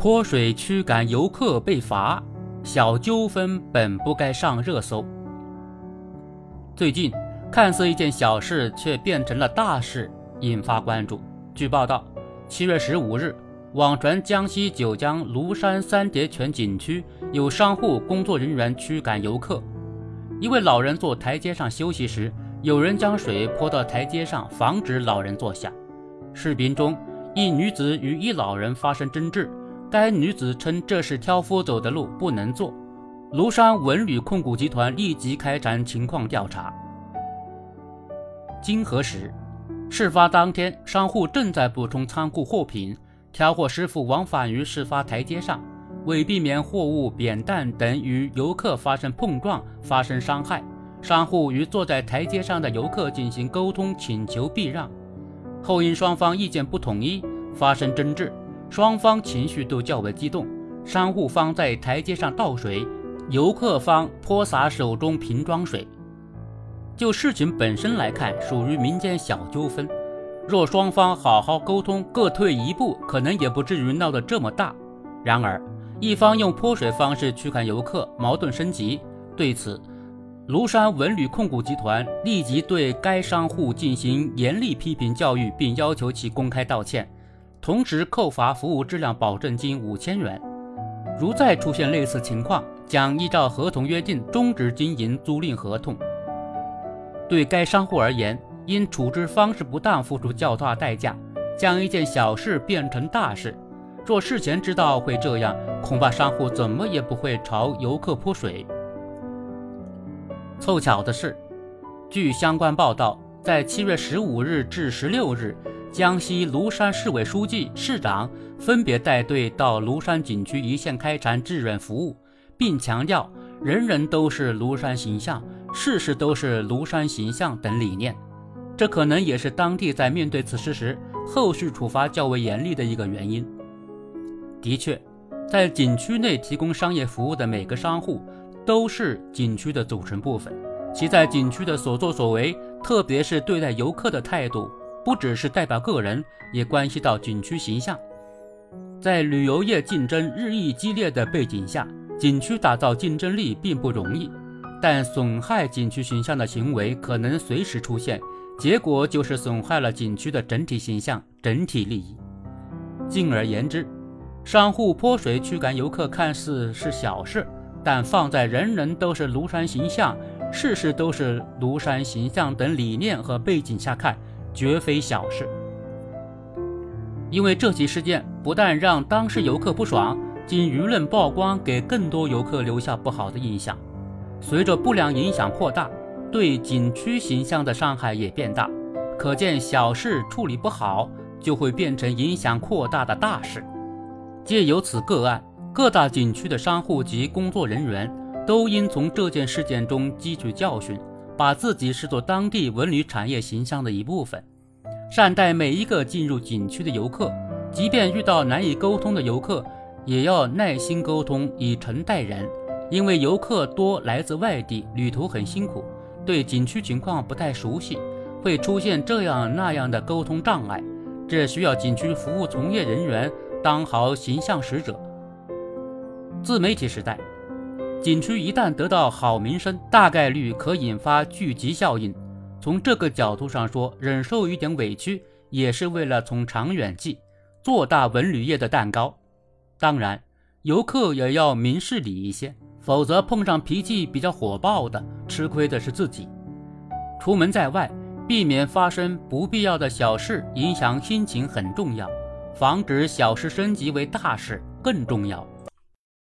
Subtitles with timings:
[0.00, 2.22] 泼水驱赶游客被罚，
[2.62, 5.04] 小纠纷本不该上热搜。
[6.74, 7.12] 最近，
[7.52, 10.10] 看似一件小事，却变成了大事，
[10.40, 11.20] 引发关注。
[11.54, 12.02] 据报道，
[12.48, 13.36] 七月十五日，
[13.74, 19.62] 网传江西九江庐山三叠泉景区有商户工作人员驱赶游客。
[20.40, 22.32] 一位老人坐台阶上休息时，
[22.62, 25.70] 有人将水泼到台阶上，防止老人坐下。
[26.32, 26.96] 视频中，
[27.34, 29.50] 一女子与一老人发生争执。
[29.90, 32.72] 该女子称这是挑夫走的路，不能坐。
[33.32, 36.72] 庐山文旅控股集团立即开展情况调查。
[38.62, 39.32] 经核实，
[39.88, 42.96] 事发当天，商户正在补充仓库货品，
[43.32, 45.60] 挑货师傅往返于事发台阶上，
[46.04, 50.62] 为避免货物扁担等与游客发生碰撞发生伤害，
[51.02, 54.88] 商户与坐在台阶上的游客进行沟通，请求避让。
[55.62, 58.32] 后因双方意见不统一，发生争执。
[58.70, 60.46] 双方情绪都较为激动，
[60.84, 62.86] 商户方在台阶上倒水，
[63.28, 65.86] 游客方泼洒手中瓶装水。
[66.96, 69.88] 就事情本身来看，属于民间小纠纷。
[70.46, 74.72] 若双方好好沟通，各退一步，可能也不至于闹得这么大。
[75.24, 75.60] 然而，
[75.98, 79.00] 一方用泼水方式驱赶游客，矛盾升级。
[79.36, 79.80] 对此，
[80.46, 87.10] 庐山文旅控股集团立即对该商户进行严厉批评教育，并要求其公开道歉。
[87.62, 90.40] 同时扣罚服务质量保证金五千元，
[91.18, 95.94] 如再出现类似情况，将依照合同约定终止经营租赁合同。
[97.28, 101.14] 对该商户而言，因处置方式不当付出较大代价，
[101.54, 103.54] 将一件小事变成大事。
[104.06, 108.66] 若事前知道会这样，恐怕商户怎么也不会朝游客泼水。
[110.58, 111.36] 凑巧的是，
[112.08, 115.54] 据相关报道，在七月十五日至十六日。
[115.92, 122.16] 江西庐山市委书记、市长分别带队到庐山景区一线开展志愿服务，
[122.56, 123.28] 并强调
[123.60, 125.42] “人人都是庐山形象，
[125.74, 128.14] 事事都是庐山形象”等理念。
[128.76, 133.44] 这可能也是当地在面对此事时后续处罚较为严厉的一个原因。
[134.62, 135.00] 的确，
[135.48, 138.22] 在景区内提供商业服务的每个商户
[138.64, 140.54] 都是景区的组成部分，
[140.94, 144.70] 其在景区的所作所为，特别是对待游客的态度。
[145.10, 147.98] 不只是代表个人，也关系到景区形象。
[149.00, 151.84] 在旅游业竞争日益激烈的背景下，
[152.16, 154.30] 景区打造竞争力并不容易。
[154.80, 158.20] 但损害景区形象的行为可能随时出现，
[158.56, 162.16] 结果就是损害了景区的整体形象、整体利益。
[163.08, 163.84] 进而言之，
[164.44, 167.44] 商户泼水驱赶游客看似是小事，
[167.82, 170.16] 但放在“人人都是庐山形象，
[170.52, 174.16] 事事都是庐山形象”等理念和背景下看。
[174.52, 175.48] 绝非小事，
[177.30, 183.76] 因为这起事件不但让当事游客不爽，经舆论曝光，给更多游客留下不好的印象。
[184.40, 185.88] 随着不良影响扩大，
[186.32, 188.68] 对景区形象的伤害也变大。
[189.18, 191.08] 可见，小事处理不好，
[191.38, 193.62] 就会变成影响扩大的大事。
[194.44, 198.10] 借由此个案，各大景区的商户及工作人员
[198.46, 200.98] 都应从这件事件中汲取教训。
[201.40, 204.44] 把自己视作当地文旅产业形象的一部分，
[205.10, 207.32] 善待每一个进入景区的游客，
[207.72, 209.64] 即便遇到难以沟通的游客，
[210.04, 212.46] 也要耐心沟通，以诚待人。
[212.90, 215.82] 因为游客多来自外地，旅途很辛苦，
[216.26, 217.98] 对景区情况不太熟悉，
[218.42, 220.84] 会出现这样那样的沟通障碍，
[221.26, 224.94] 这需要景区服务从业人员当好形象使者。
[226.42, 227.18] 自媒体时代。
[228.02, 232.14] 景区一旦得到好名声，大概率可引发聚集效应。
[232.58, 237.18] 从这个角度上说，忍受一点委屈也是为了从长远计，
[237.62, 239.14] 做大文旅业的蛋糕。
[239.78, 240.22] 当然，
[240.62, 246.26] 游客也要明事理一些，否则碰上脾气比较火爆的，吃亏的是自己。
[247.20, 247.90] 出门在外，
[248.26, 252.08] 避免发生不必要的小事，影响心情很重要。
[252.54, 255.46] 防止小事升级为大事更重要。